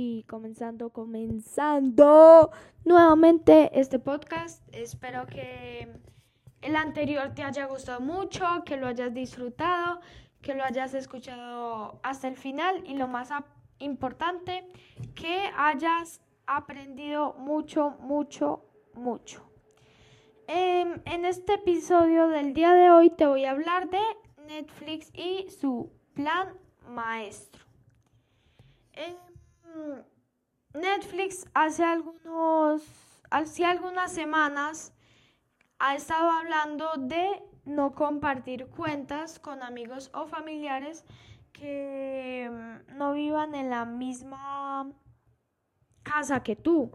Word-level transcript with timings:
y 0.00 0.22
comenzando, 0.28 0.90
comenzando 0.90 2.52
nuevamente 2.84 3.68
este 3.80 3.98
podcast. 3.98 4.62
Espero 4.72 5.26
que 5.26 5.88
el 6.62 6.76
anterior 6.76 7.34
te 7.34 7.42
haya 7.42 7.66
gustado 7.66 7.98
mucho, 7.98 8.44
que 8.64 8.76
lo 8.76 8.86
hayas 8.86 9.12
disfrutado, 9.12 10.00
que 10.40 10.54
lo 10.54 10.62
hayas 10.62 10.94
escuchado 10.94 11.98
hasta 12.04 12.28
el 12.28 12.36
final 12.36 12.84
y 12.86 12.96
lo 12.96 13.08
más 13.08 13.30
importante, 13.80 14.68
que 15.16 15.50
hayas 15.56 16.20
aprendido 16.46 17.34
mucho, 17.34 17.96
mucho, 17.98 18.64
mucho. 18.94 19.50
Em, 20.46 21.02
en 21.06 21.24
este 21.24 21.54
episodio 21.54 22.28
del 22.28 22.54
día 22.54 22.72
de 22.72 22.88
hoy 22.92 23.10
te 23.10 23.26
voy 23.26 23.46
a 23.46 23.50
hablar 23.50 23.90
de 23.90 24.04
Netflix 24.46 25.10
y 25.12 25.50
su 25.50 25.90
plan 26.14 26.56
maestro. 26.86 27.64
Em, 28.92 29.27
Netflix 30.74 31.46
hace 31.54 31.84
algunos, 31.84 32.82
hace 33.30 33.64
algunas 33.64 34.12
semanas 34.12 34.92
ha 35.78 35.94
estado 35.94 36.30
hablando 36.30 36.90
de 36.96 37.42
no 37.64 37.94
compartir 37.94 38.66
cuentas 38.66 39.38
con 39.38 39.62
amigos 39.62 40.10
o 40.14 40.26
familiares 40.26 41.04
que 41.52 42.44
em, 42.44 42.82
no 42.96 43.12
vivan 43.12 43.54
en 43.54 43.70
la 43.70 43.84
misma 43.84 44.90
casa 46.02 46.42
que 46.42 46.56
tú, 46.56 46.90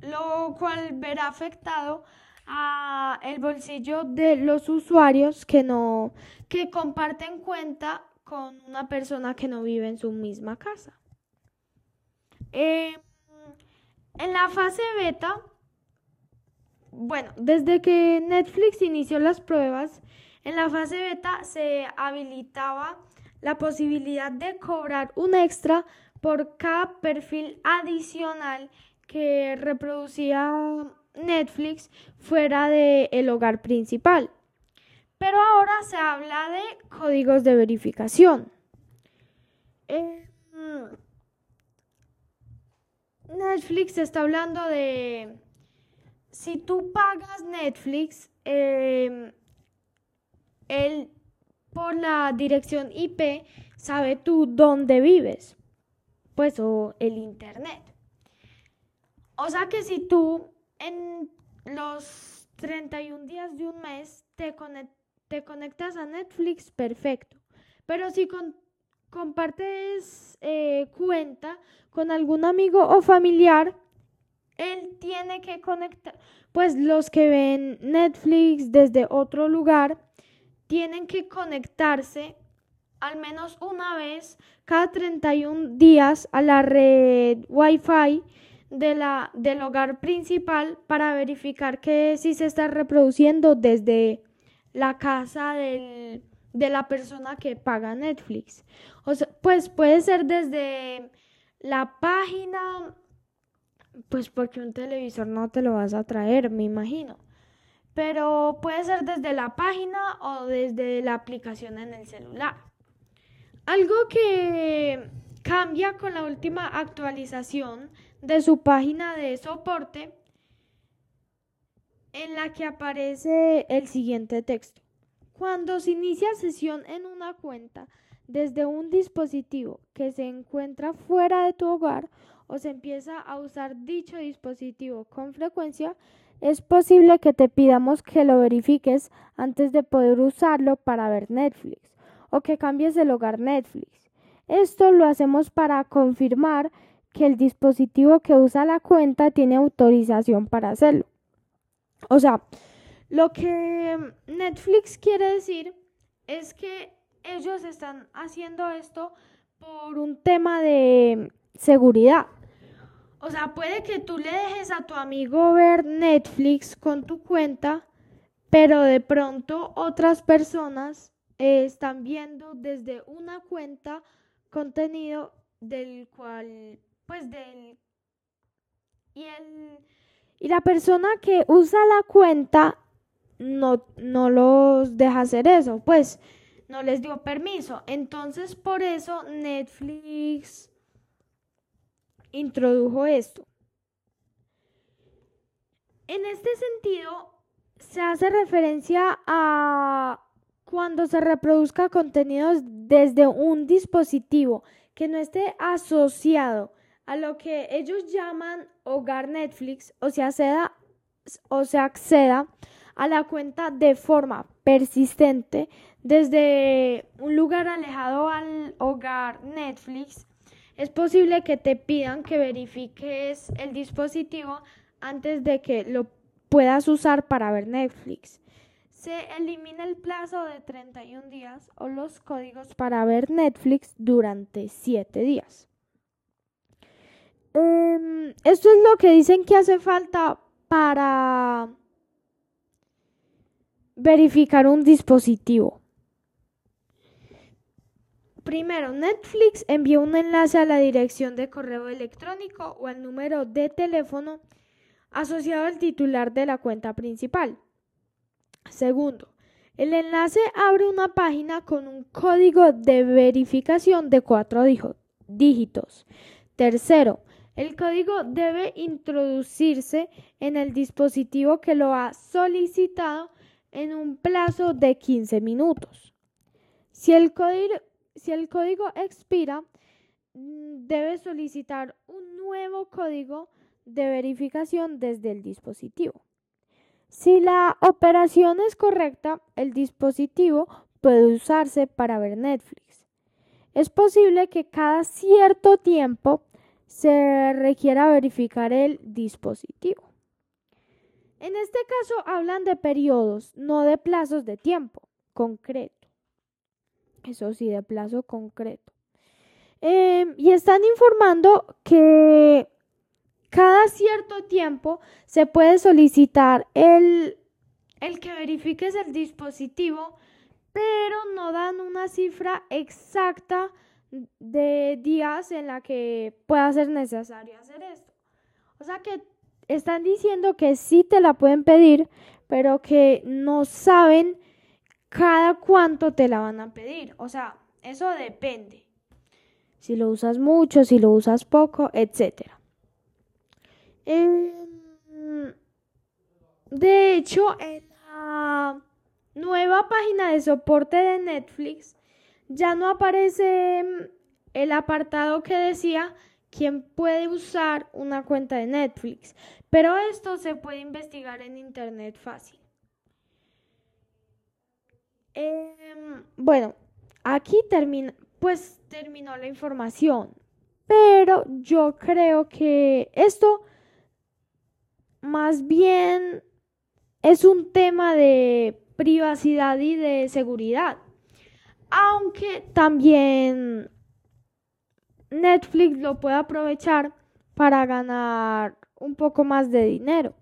lo 0.00 0.54
cual 0.58 0.90
verá 0.94 1.28
afectado 1.28 2.04
a 2.46 3.18
el 3.22 3.40
bolsillo 3.40 4.04
de 4.04 4.36
los 4.36 4.68
usuarios 4.68 5.44
que 5.44 5.62
no 5.62 6.12
que 6.48 6.70
comparten 6.70 7.40
cuenta 7.40 8.02
con 8.24 8.60
una 8.66 8.88
persona 8.88 9.34
que 9.34 9.48
no 9.48 9.62
vive 9.62 9.88
en 9.88 9.98
su 9.98 10.12
misma 10.12 10.56
casa. 10.56 10.97
Em, 12.52 12.94
en 14.18 14.32
la 14.32 14.48
fase 14.48 14.82
beta, 14.98 15.40
bueno, 16.90 17.30
desde 17.36 17.80
que 17.80 18.20
Netflix 18.26 18.82
inició 18.82 19.18
las 19.18 19.40
pruebas, 19.40 20.02
en 20.44 20.56
la 20.56 20.68
fase 20.70 20.96
beta 20.96 21.44
se 21.44 21.86
habilitaba 21.96 22.98
la 23.40 23.58
posibilidad 23.58 24.32
de 24.32 24.56
cobrar 24.58 25.12
un 25.14 25.34
extra 25.34 25.84
por 26.20 26.56
cada 26.56 27.00
perfil 27.00 27.60
adicional 27.62 28.70
que 29.06 29.56
reproducía 29.56 30.52
Netflix 31.14 31.90
fuera 32.18 32.68
del 32.68 33.08
el 33.12 33.28
hogar 33.28 33.62
principal. 33.62 34.30
Pero 35.18 35.38
ahora 35.40 35.82
se 35.82 35.96
habla 35.96 36.48
de 36.50 36.96
códigos 36.96 37.44
de 37.44 37.56
verificación. 37.56 38.52
Em, 39.88 40.28
Netflix 43.28 43.98
está 43.98 44.22
hablando 44.22 44.64
de 44.66 45.38
si 46.30 46.56
tú 46.56 46.92
pagas 46.92 47.44
Netflix, 47.44 48.30
eh, 48.44 49.32
él 50.68 51.10
por 51.70 51.94
la 51.94 52.32
dirección 52.34 52.90
IP 52.92 53.46
sabe 53.76 54.16
tú 54.16 54.46
dónde 54.46 55.00
vives, 55.00 55.56
pues 56.34 56.58
o 56.58 56.94
el 56.98 57.16
internet. 57.16 57.82
O 59.36 59.48
sea 59.50 59.68
que 59.68 59.82
si 59.82 60.00
tú 60.08 60.52
en 60.78 61.30
los 61.64 62.48
31 62.56 63.26
días 63.26 63.56
de 63.56 63.66
un 63.68 63.80
mes 63.80 64.24
te, 64.34 64.54
te 65.28 65.44
conectas 65.44 65.96
a 65.96 66.06
Netflix, 66.06 66.70
perfecto. 66.70 67.36
Pero 67.86 68.10
si 68.10 68.26
compartes 69.10 70.38
eh, 70.40 70.88
cuenta 70.96 71.58
con 71.90 72.10
algún 72.10 72.44
amigo 72.44 72.86
o 72.86 73.02
familiar, 73.02 73.74
él 74.56 74.96
tiene 75.00 75.40
que 75.40 75.60
conectar, 75.60 76.18
pues 76.52 76.76
los 76.76 77.10
que 77.10 77.28
ven 77.28 77.78
Netflix 77.80 78.72
desde 78.72 79.06
otro 79.08 79.48
lugar, 79.48 79.98
tienen 80.66 81.06
que 81.06 81.28
conectarse 81.28 82.36
al 83.00 83.18
menos 83.18 83.56
una 83.60 83.96
vez 83.96 84.38
cada 84.64 84.90
31 84.90 85.76
días 85.76 86.28
a 86.32 86.42
la 86.42 86.62
red 86.62 87.44
Wi-Fi 87.48 88.22
de 88.70 88.94
la, 88.94 89.30
del 89.34 89.62
hogar 89.62 90.00
principal 90.00 90.78
para 90.86 91.14
verificar 91.14 91.80
que 91.80 92.16
si 92.18 92.34
se 92.34 92.46
está 92.46 92.68
reproduciendo 92.68 93.54
desde 93.54 94.22
la 94.72 94.98
casa 94.98 95.54
de 96.52 96.70
la 96.70 96.88
persona 96.88 97.36
que 97.36 97.56
paga 97.56 97.94
Netflix. 97.94 98.64
O 99.04 99.12
pues 99.42 99.68
puede 99.68 100.00
ser 100.00 100.24
desde 100.24 101.10
la 101.60 101.96
página, 102.00 102.96
pues 104.08 104.30
porque 104.30 104.60
un 104.60 104.72
televisor 104.72 105.26
no 105.26 105.48
te 105.50 105.62
lo 105.62 105.74
vas 105.74 105.94
a 105.94 106.04
traer, 106.04 106.50
me 106.50 106.64
imagino. 106.64 107.18
Pero 107.94 108.58
puede 108.62 108.84
ser 108.84 109.04
desde 109.04 109.32
la 109.32 109.56
página 109.56 110.18
o 110.20 110.46
desde 110.46 111.02
la 111.02 111.14
aplicación 111.14 111.78
en 111.78 111.94
el 111.94 112.06
celular. 112.06 112.56
Algo 113.66 113.94
que 114.08 115.10
cambia 115.42 115.98
con 115.98 116.14
la 116.14 116.22
última 116.22 116.66
actualización 116.66 117.90
de 118.22 118.40
su 118.40 118.62
página 118.62 119.16
de 119.16 119.36
soporte 119.36 120.14
en 122.12 122.34
la 122.34 122.52
que 122.52 122.64
aparece 122.64 123.66
el 123.68 123.88
siguiente 123.88 124.42
texto. 124.42 124.82
Cuando 125.38 125.78
se 125.78 125.92
inicia 125.92 126.26
sesión 126.34 126.82
en 126.86 127.06
una 127.06 127.32
cuenta 127.32 127.86
desde 128.26 128.66
un 128.66 128.90
dispositivo 128.90 129.78
que 129.92 130.10
se 130.10 130.24
encuentra 130.24 130.92
fuera 130.92 131.46
de 131.46 131.52
tu 131.52 131.68
hogar 131.68 132.08
o 132.48 132.58
se 132.58 132.70
empieza 132.70 133.20
a 133.20 133.38
usar 133.38 133.84
dicho 133.84 134.16
dispositivo 134.16 135.04
con 135.04 135.32
frecuencia, 135.34 135.94
es 136.40 136.60
posible 136.60 137.20
que 137.20 137.32
te 137.32 137.48
pidamos 137.48 138.02
que 138.02 138.24
lo 138.24 138.40
verifiques 138.40 139.12
antes 139.36 139.70
de 139.70 139.84
poder 139.84 140.18
usarlo 140.18 140.74
para 140.74 141.08
ver 141.08 141.30
Netflix 141.30 141.94
o 142.30 142.40
que 142.40 142.58
cambies 142.58 142.96
el 142.96 143.12
hogar 143.12 143.38
Netflix. 143.38 144.10
Esto 144.48 144.90
lo 144.90 145.06
hacemos 145.06 145.50
para 145.50 145.84
confirmar 145.84 146.72
que 147.12 147.26
el 147.26 147.36
dispositivo 147.36 148.18
que 148.20 148.34
usa 148.34 148.64
la 148.64 148.80
cuenta 148.80 149.30
tiene 149.30 149.54
autorización 149.54 150.46
para 150.46 150.70
hacerlo. 150.70 151.06
O 152.08 152.18
sea, 152.18 152.42
lo 153.08 153.32
que 153.32 154.14
Netflix 154.26 154.98
quiere 154.98 155.34
decir 155.34 155.74
es 156.26 156.54
que 156.54 156.92
ellos 157.22 157.64
están 157.64 158.08
haciendo 158.12 158.68
esto 158.70 159.12
por 159.58 159.98
un 159.98 160.22
tema 160.22 160.62
de 160.62 161.32
seguridad. 161.54 162.26
O 163.20 163.30
sea, 163.30 163.54
puede 163.54 163.82
que 163.82 163.98
tú 163.98 164.18
le 164.18 164.30
dejes 164.30 164.70
a 164.70 164.86
tu 164.86 164.94
amigo 164.94 165.52
ver 165.52 165.84
Netflix 165.84 166.76
con 166.76 167.04
tu 167.04 167.22
cuenta, 167.22 167.86
pero 168.50 168.82
de 168.82 169.00
pronto 169.00 169.72
otras 169.74 170.22
personas 170.22 171.12
están 171.38 172.04
viendo 172.04 172.54
desde 172.54 173.02
una 173.06 173.40
cuenta 173.40 174.02
contenido 174.50 175.32
del 175.60 176.08
cual 176.08 176.78
pues 177.06 177.30
del... 177.30 177.78
Y, 179.14 179.24
el, 179.24 179.78
y 180.38 180.48
la 180.48 180.60
persona 180.60 181.08
que 181.20 181.44
usa 181.48 181.80
la 181.96 182.04
cuenta 182.04 182.78
no, 183.38 183.84
no 183.96 184.30
los 184.30 184.96
deja 184.96 185.20
hacer 185.20 185.46
eso, 185.46 185.82
pues 185.84 186.18
no 186.68 186.82
les 186.82 187.00
dio 187.00 187.22
permiso. 187.22 187.82
Entonces 187.86 188.54
por 188.54 188.82
eso 188.82 189.22
Netflix 189.24 190.70
introdujo 192.32 193.06
esto. 193.06 193.44
En 196.06 196.24
este 196.24 196.50
sentido, 196.56 197.34
se 197.78 198.00
hace 198.00 198.30
referencia 198.30 199.18
a 199.26 200.24
cuando 200.64 201.06
se 201.06 201.20
reproduzca 201.20 201.88
contenidos 201.88 202.60
desde 202.62 203.26
un 203.26 203.66
dispositivo 203.66 204.64
que 204.94 205.08
no 205.08 205.18
esté 205.18 205.54
asociado 205.58 206.72
a 207.06 207.16
lo 207.16 207.38
que 207.38 207.68
ellos 207.70 208.12
llaman 208.12 208.68
hogar 208.84 209.28
Netflix 209.28 209.94
o 210.00 210.10
se 210.10 210.22
acceda, 210.22 210.74
o 211.48 211.64
se 211.64 211.78
acceda 211.78 212.46
a 212.98 213.06
la 213.06 213.24
cuenta 213.24 213.70
de 213.70 213.94
forma 213.94 214.44
persistente 214.64 215.68
desde 216.02 217.06
un 217.20 217.36
lugar 217.36 217.68
alejado 217.68 218.28
al 218.28 218.74
hogar 218.78 219.42
Netflix, 219.44 220.26
es 220.76 220.90
posible 220.90 221.42
que 221.42 221.56
te 221.56 221.76
pidan 221.76 222.24
que 222.24 222.38
verifiques 222.38 223.50
el 223.56 223.72
dispositivo 223.72 224.60
antes 225.00 225.44
de 225.44 225.62
que 225.62 225.84
lo 225.84 226.08
puedas 226.48 226.88
usar 226.88 227.28
para 227.28 227.52
ver 227.52 227.68
Netflix. 227.68 228.40
Se 228.90 229.14
elimina 229.38 229.84
el 229.84 229.96
plazo 229.96 230.44
de 230.44 230.60
31 230.60 231.28
días 231.30 231.70
o 231.76 231.88
los 231.88 232.18
códigos 232.18 232.74
para 232.74 233.04
ver 233.04 233.30
Netflix 233.30 233.94
durante 233.96 234.68
7 234.68 235.20
días. 235.20 235.68
Em, 237.54 238.34
esto 238.42 238.68
es 238.68 238.82
lo 238.90 238.96
que 238.98 239.12
dicen 239.12 239.44
que 239.44 239.56
hace 239.56 239.78
falta 239.78 240.40
para 240.66 241.68
verificar 243.98 244.66
un 244.66 244.84
dispositivo. 244.84 245.80
Primero, 248.44 248.92
Netflix 248.92 249.64
envía 249.68 250.00
un 250.00 250.16
enlace 250.16 250.56
a 250.56 250.64
la 250.64 250.78
dirección 250.78 251.36
de 251.36 251.50
correo 251.50 251.88
electrónico 251.88 252.76
o 252.80 252.86
al 252.86 253.02
número 253.02 253.44
de 253.44 253.68
teléfono 253.68 254.40
asociado 255.10 255.66
al 255.66 255.78
titular 255.78 256.32
de 256.32 256.46
la 256.46 256.58
cuenta 256.58 256.94
principal. 256.94 257.58
Segundo, 258.70 259.34
el 259.76 259.92
enlace 259.92 260.40
abre 260.54 260.88
una 260.88 261.08
página 261.08 261.64
con 261.64 261.88
un 261.88 262.04
código 262.04 262.72
de 262.72 263.04
verificación 263.04 264.10
de 264.10 264.20
cuatro 264.20 264.62
dígitos. 265.26 266.06
Tercero, 266.56 267.20
el 267.56 267.74
código 267.74 268.22
debe 268.24 268.72
introducirse 268.76 270.08
en 270.40 270.56
el 270.56 270.72
dispositivo 270.72 271.60
que 271.60 271.74
lo 271.74 271.92
ha 271.92 272.14
solicitado 272.14 273.30
en 273.72 273.94
un 273.94 274.16
plazo 274.16 274.74
de 274.74 274.98
15 274.98 275.40
minutos. 275.40 276.14
Si 276.92 277.12
el 277.12 277.32
código, 277.32 278.86
expira, 278.94 279.62
mm, 280.34 280.86
debe 280.86 281.18
solicitar 281.18 281.94
un 282.06 282.36
nuevo 282.36 282.88
código 282.90 283.48
de 283.84 284.08
verificación 284.08 284.98
desde 284.98 285.30
el 285.30 285.42
dispositivo. 285.42 286.22
Si 287.08 287.40
la 287.40 287.78
operación 287.80 288.58
es 288.60 288.76
correcta, 288.76 289.40
el 289.56 289.72
dispositivo 289.72 290.68
puede 291.00 291.26
usarse 291.34 291.86
para 291.86 292.18
ver 292.18 292.36
Netflix. 292.36 293.06
Es 293.74 293.90
posible 293.90 294.48
que 294.48 294.64
cada 294.64 295.04
cierto 295.04 295.78
tiempo 295.78 296.42
se 296.86 297.52
requiera 297.52 298.08
verificar 298.08 298.72
el 298.72 298.98
dispositivo. 299.02 300.07
En 301.40 301.56
este 301.56 301.78
caso 301.86 302.28
hablan 302.28 302.64
de 302.64 302.76
periodos, 302.76 303.56
no 303.56 303.82
de 303.82 303.98
plazos 303.98 304.44
de 304.44 304.56
tiempo 304.56 305.08
concreto. 305.32 306.08
Eso 307.24 307.52
sí, 307.52 307.68
de 307.68 307.82
plazo 307.82 308.22
concreto. 308.22 308.92
Em, 309.80 310.34
y 310.36 310.50
están 310.50 310.82
informando 310.84 311.76
que 311.84 312.66
cada 313.50 313.86
cierto 313.88 314.44
tiempo 314.44 315.00
se 315.26 315.46
puede 315.46 315.78
solicitar 315.78 316.66
el, 316.74 317.38
el 318.00 318.18
que 318.18 318.32
verifiques 318.32 318.94
el 318.96 319.12
dispositivo, 319.12 320.18
pero 320.72 321.16
no 321.34 321.52
dan 321.52 321.80
una 321.80 322.08
cifra 322.08 322.64
exacta 322.70 323.70
de 324.10 324.98
días 325.00 325.52
en 325.52 325.66
la 325.66 325.80
que 325.80 326.36
pueda 326.46 326.72
ser 326.72 326.88
necesario 326.88 327.58
hacer 327.58 327.82
esto. 327.82 328.12
O 328.80 328.84
sea 328.84 329.00
que 329.00 329.22
están 329.68 330.02
diciendo 330.02 330.56
que 330.56 330.76
sí 330.76 331.04
te 331.04 331.20
la 331.20 331.34
pueden 331.34 331.62
pedir, 331.62 332.08
pero 332.46 332.80
que 332.80 333.22
no 333.24 333.64
saben 333.64 334.38
cada 335.08 335.54
cuánto 335.54 336.12
te 336.12 336.28
la 336.28 336.40
van 336.40 336.60
a 336.60 336.72
pedir. 336.72 337.14
O 337.18 337.28
sea, 337.28 337.56
eso 337.82 338.10
depende. 338.10 338.86
Si 339.78 339.94
lo 339.94 340.10
usas 340.10 340.38
mucho, 340.38 340.84
si 340.84 340.98
lo 340.98 341.10
usas 341.10 341.44
poco, 341.44 341.90
etc. 341.92 342.50
Em, 344.04 344.50
de 346.70 347.14
hecho, 347.14 347.58
en 347.60 347.88
la 347.88 348.82
nueva 349.34 349.88
página 349.88 350.32
de 350.32 350.40
soporte 350.40 350.96
de 350.96 351.18
Netflix, 351.18 351.96
ya 352.48 352.74
no 352.74 352.88
aparece 352.88 353.84
mm, 353.84 354.04
el 354.54 354.72
apartado 354.72 355.42
que 355.42 355.54
decía 355.54 356.14
quién 356.50 356.82
puede 356.82 357.28
usar 357.28 357.88
una 357.92 358.24
cuenta 358.24 358.56
de 358.56 358.66
Netflix, 358.66 359.34
pero 359.70 359.96
esto 360.10 360.36
se 360.38 360.54
puede 360.54 360.80
investigar 360.80 361.42
en 361.42 361.56
internet 361.56 362.16
fácil. 362.16 362.58
Em, 365.34 366.24
bueno, 366.36 366.74
aquí 367.22 367.60
termina, 367.70 368.14
pues 368.38 368.80
terminó 368.88 369.36
la 369.36 369.46
información, 369.46 370.34
pero 370.86 371.44
yo 371.60 371.96
creo 371.96 372.48
que 372.48 373.10
esto 373.12 373.62
más 375.20 375.66
bien 375.66 376.42
es 377.22 377.44
un 377.44 377.72
tema 377.72 378.14
de 378.14 378.82
privacidad 378.96 379.78
y 379.78 379.96
de 379.96 380.28
seguridad. 380.28 380.98
Aunque 381.90 382.62
también 382.72 383.90
Netflix 385.30 385.98
lo 385.98 386.20
puede 386.20 386.36
aprovechar 386.36 387.12
para 387.54 387.86
ganar 387.86 388.76
un 388.98 389.14
poco 389.14 389.44
más 389.44 389.70
de 389.70 389.84
dinero, 389.84 390.34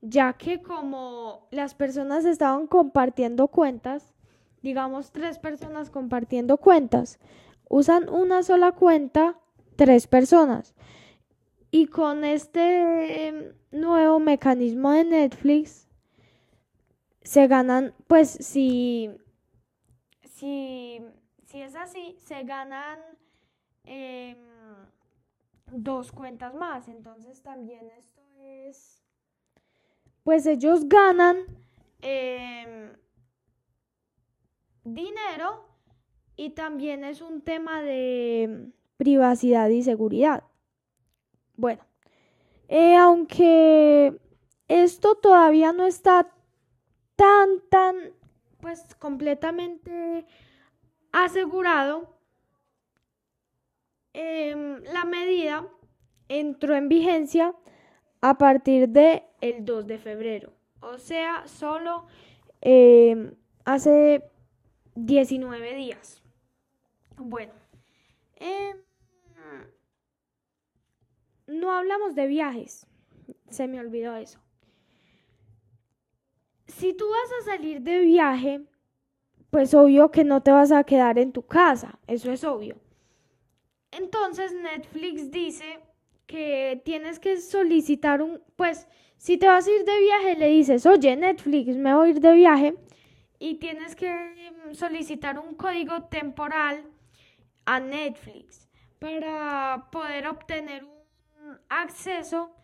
ya 0.00 0.32
que 0.34 0.62
como 0.62 1.48
las 1.50 1.74
personas 1.74 2.24
estaban 2.24 2.66
compartiendo 2.66 3.48
cuentas, 3.48 4.14
digamos 4.62 5.12
tres 5.12 5.38
personas 5.38 5.90
compartiendo 5.90 6.58
cuentas, 6.58 7.18
usan 7.68 8.08
una 8.08 8.42
sola 8.42 8.72
cuenta 8.72 9.38
tres 9.76 10.06
personas. 10.06 10.74
Y 11.70 11.86
con 11.86 12.24
este 12.24 13.54
nuevo 13.70 14.18
mecanismo 14.18 14.92
de 14.92 15.04
Netflix 15.04 15.88
se 17.22 17.48
ganan, 17.48 17.92
pues 18.06 18.30
si 18.30 19.10
si, 20.36 21.00
es 21.54 21.74
así, 21.74 22.16
se 22.18 22.42
ganan 22.44 22.98
em, 23.86 24.36
dos 25.72 26.12
cuentas 26.12 26.54
más. 26.54 26.88
Entonces 26.88 27.42
también 27.42 27.90
esto 27.98 28.22
es, 28.38 29.02
pues 30.22 30.46
ellos 30.46 30.88
ganan 30.88 31.38
em, 32.02 32.92
dinero 34.84 35.64
y 36.36 36.50
también 36.50 37.04
es 37.04 37.20
un 37.22 37.40
tema 37.40 37.82
de 37.82 38.70
privacidad 38.96 39.68
y 39.68 39.82
seguridad. 39.82 40.44
Bueno, 41.56 41.82
eh, 42.68 42.96
aunque 42.96 44.18
esto 44.68 45.14
todavía 45.14 45.72
no 45.72 45.86
está 45.86 46.28
tan, 47.14 47.60
tan 47.70 47.96
pues 48.60 48.94
completamente 48.96 50.26
asegurado, 51.12 52.15
em, 54.16 54.82
la 54.92 55.04
medida 55.04 55.68
entró 56.28 56.74
en 56.74 56.88
vigencia 56.88 57.54
a 58.20 58.38
partir 58.38 58.88
de 58.88 59.22
el 59.40 59.64
2 59.64 59.86
de 59.86 59.98
febrero, 59.98 60.52
o 60.80 60.98
sea, 60.98 61.46
solo 61.46 62.06
em, 62.60 63.34
hace 63.64 64.24
19 64.94 65.74
días. 65.74 66.22
Bueno, 67.16 67.52
em, 68.36 68.76
no 71.46 71.72
hablamos 71.72 72.14
de 72.14 72.26
viajes, 72.26 72.86
se 73.48 73.68
me 73.68 73.78
olvidó 73.78 74.16
eso 74.16 74.40
si 76.68 76.92
tú 76.92 77.04
vas 77.08 77.40
a 77.40 77.56
salir 77.56 77.80
de 77.80 78.00
viaje, 78.00 78.60
pues 79.50 79.74
obvio 79.74 80.10
que 80.10 80.24
no 80.24 80.42
te 80.42 80.50
vas 80.50 80.72
a 80.72 80.84
quedar 80.84 81.18
en 81.18 81.32
tu 81.32 81.42
casa, 81.42 81.98
eso 82.06 82.30
es 82.30 82.44
obvio. 82.44 82.76
Entonces 83.98 84.52
Netflix 84.52 85.30
dice 85.30 85.80
que 86.26 86.80
tienes 86.84 87.18
que 87.18 87.40
solicitar 87.40 88.20
un, 88.22 88.42
pues 88.56 88.86
si 89.16 89.38
te 89.38 89.46
vas 89.46 89.66
a 89.66 89.70
ir 89.70 89.84
de 89.84 90.00
viaje 90.00 90.36
le 90.36 90.48
dices, 90.48 90.84
oye 90.86 91.16
Netflix, 91.16 91.76
me 91.76 91.94
voy 91.94 92.08
a 92.08 92.10
ir 92.10 92.20
de 92.20 92.32
viaje 92.32 92.74
y 93.38 93.54
tienes 93.54 93.94
que 93.94 94.10
mm, 94.10 94.74
solicitar 94.74 95.38
un 95.38 95.54
código 95.54 96.04
temporal 96.04 96.84
a 97.64 97.80
Netflix 97.80 98.68
para 98.98 99.88
poder 99.90 100.26
obtener 100.26 100.84
un 100.84 101.58
acceso 101.68 102.54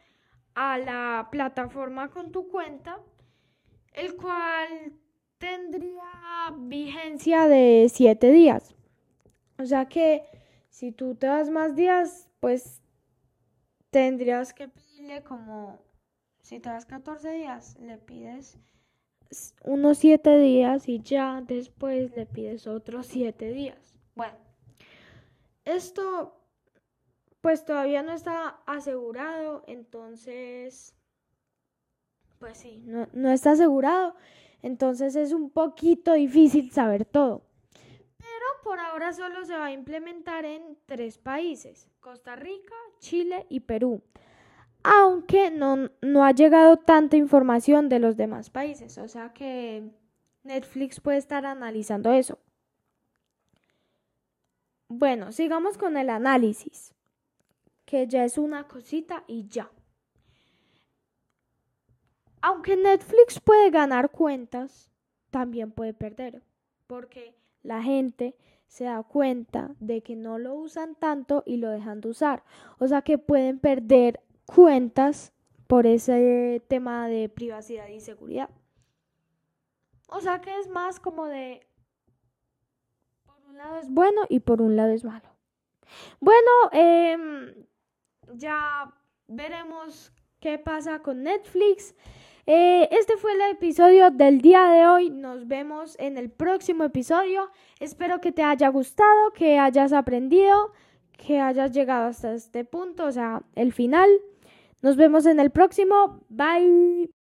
a 0.54 0.78
la 0.78 1.28
plataforma 1.30 2.08
con 2.08 2.30
tu 2.30 2.48
cuenta 2.48 2.98
el 3.94 4.16
cual 4.16 4.92
tendría 5.38 6.52
vigencia 6.56 7.46
de 7.46 7.90
siete 7.92 8.30
días. 8.30 8.74
O 9.58 9.66
sea 9.66 9.86
que 9.86 10.22
si 10.72 10.90
tú 10.90 11.14
te 11.14 11.26
das 11.26 11.50
más 11.50 11.76
días, 11.76 12.30
pues 12.40 12.80
tendrías 13.90 14.54
que 14.54 14.68
pedirle 14.68 15.22
como, 15.22 15.78
si 16.40 16.60
te 16.60 16.70
das 16.70 16.86
14 16.86 17.30
días, 17.30 17.78
le 17.78 17.98
pides 17.98 18.58
unos 19.64 19.98
7 19.98 20.38
días 20.38 20.88
y 20.88 21.00
ya 21.00 21.42
después 21.46 22.16
le 22.16 22.24
pides 22.24 22.66
otros 22.66 23.06
7 23.06 23.52
días. 23.52 23.94
Bueno, 24.14 24.36
esto 25.66 26.38
pues 27.42 27.66
todavía 27.66 28.02
no 28.02 28.12
está 28.12 28.62
asegurado, 28.64 29.64
entonces 29.66 30.94
pues 32.38 32.56
sí, 32.56 32.82
no, 32.86 33.30
está 33.30 33.52
asegurado. 33.52 34.14
Entonces 34.62 35.16
es 35.16 35.32
un 35.32 35.50
poquito 35.50 36.14
difícil 36.14 36.70
saber 36.70 37.04
todo. 37.04 37.42
Por 38.62 38.78
ahora 38.78 39.12
solo 39.12 39.44
se 39.44 39.56
va 39.56 39.66
a 39.66 39.72
implementar 39.72 40.44
en 40.44 40.78
tres 40.86 41.18
países, 41.18 41.88
Costa 42.00 42.36
Rica, 42.36 42.74
Chile 42.98 43.46
y 43.48 43.60
Perú. 43.60 44.02
Aunque 44.84 45.50
no, 45.50 45.90
no 46.00 46.24
ha 46.24 46.32
llegado 46.32 46.76
tanta 46.76 47.16
información 47.16 47.88
de 47.88 47.98
los 47.98 48.16
demás 48.16 48.50
países. 48.50 48.98
O 48.98 49.08
sea 49.08 49.32
que 49.32 49.90
Netflix 50.44 51.00
puede 51.00 51.18
estar 51.18 51.44
analizando 51.46 52.12
eso. 52.12 52.38
Bueno, 54.88 55.32
sigamos 55.32 55.78
con 55.78 55.96
el 55.96 56.10
análisis, 56.10 56.94
que 57.84 58.06
ya 58.06 58.24
es 58.24 58.38
una 58.38 58.68
cosita 58.68 59.24
y 59.26 59.48
ya. 59.48 59.70
Aunque 62.42 62.76
Netflix 62.76 63.40
puede 63.40 63.70
ganar 63.70 64.10
cuentas, 64.10 64.90
también 65.30 65.72
puede 65.72 65.94
perder, 65.94 66.42
porque 66.92 67.34
la 67.62 67.82
gente 67.82 68.36
se 68.66 68.84
da 68.84 69.02
cuenta 69.02 69.74
de 69.80 70.02
que 70.02 70.14
no 70.14 70.38
lo 70.38 70.54
usan 70.54 70.94
tanto 70.94 71.42
y 71.46 71.56
lo 71.56 71.70
dejan 71.70 72.02
de 72.02 72.10
usar. 72.10 72.44
O 72.78 72.86
sea 72.86 73.00
que 73.00 73.16
pueden 73.16 73.58
perder 73.60 74.20
cuentas 74.44 75.32
por 75.66 75.86
ese 75.86 76.62
tema 76.68 77.08
de 77.08 77.30
privacidad 77.30 77.88
y 77.88 78.00
seguridad. 78.00 78.50
O 80.06 80.20
sea 80.20 80.42
que 80.42 80.54
es 80.58 80.68
más 80.68 81.00
como 81.00 81.28
de, 81.28 81.66
por 83.24 83.40
un 83.48 83.56
lado 83.56 83.78
es 83.78 83.88
bueno 83.88 84.26
y 84.28 84.40
por 84.40 84.60
un 84.60 84.76
lado 84.76 84.92
es 84.92 85.02
malo. 85.02 85.30
Bueno, 86.20 86.50
eh, 86.72 87.66
ya 88.34 88.92
veremos 89.28 90.12
qué 90.42 90.58
pasa 90.58 90.98
con 90.98 91.22
Netflix. 91.22 91.94
Eh, 92.46 92.88
este 92.90 93.16
fue 93.16 93.32
el 93.32 93.52
episodio 93.52 94.10
del 94.10 94.40
día 94.40 94.64
de 94.64 94.86
hoy. 94.86 95.08
Nos 95.08 95.46
vemos 95.46 95.96
en 96.00 96.18
el 96.18 96.30
próximo 96.30 96.84
episodio. 96.84 97.48
Espero 97.78 98.20
que 98.20 98.32
te 98.32 98.42
haya 98.42 98.68
gustado, 98.68 99.32
que 99.32 99.58
hayas 99.58 99.92
aprendido, 99.92 100.72
que 101.16 101.40
hayas 101.40 101.70
llegado 101.70 102.08
hasta 102.08 102.34
este 102.34 102.64
punto, 102.64 103.06
o 103.06 103.12
sea, 103.12 103.42
el 103.54 103.72
final. 103.72 104.10
Nos 104.82 104.96
vemos 104.96 105.26
en 105.26 105.38
el 105.38 105.50
próximo. 105.50 106.20
Bye. 106.28 107.21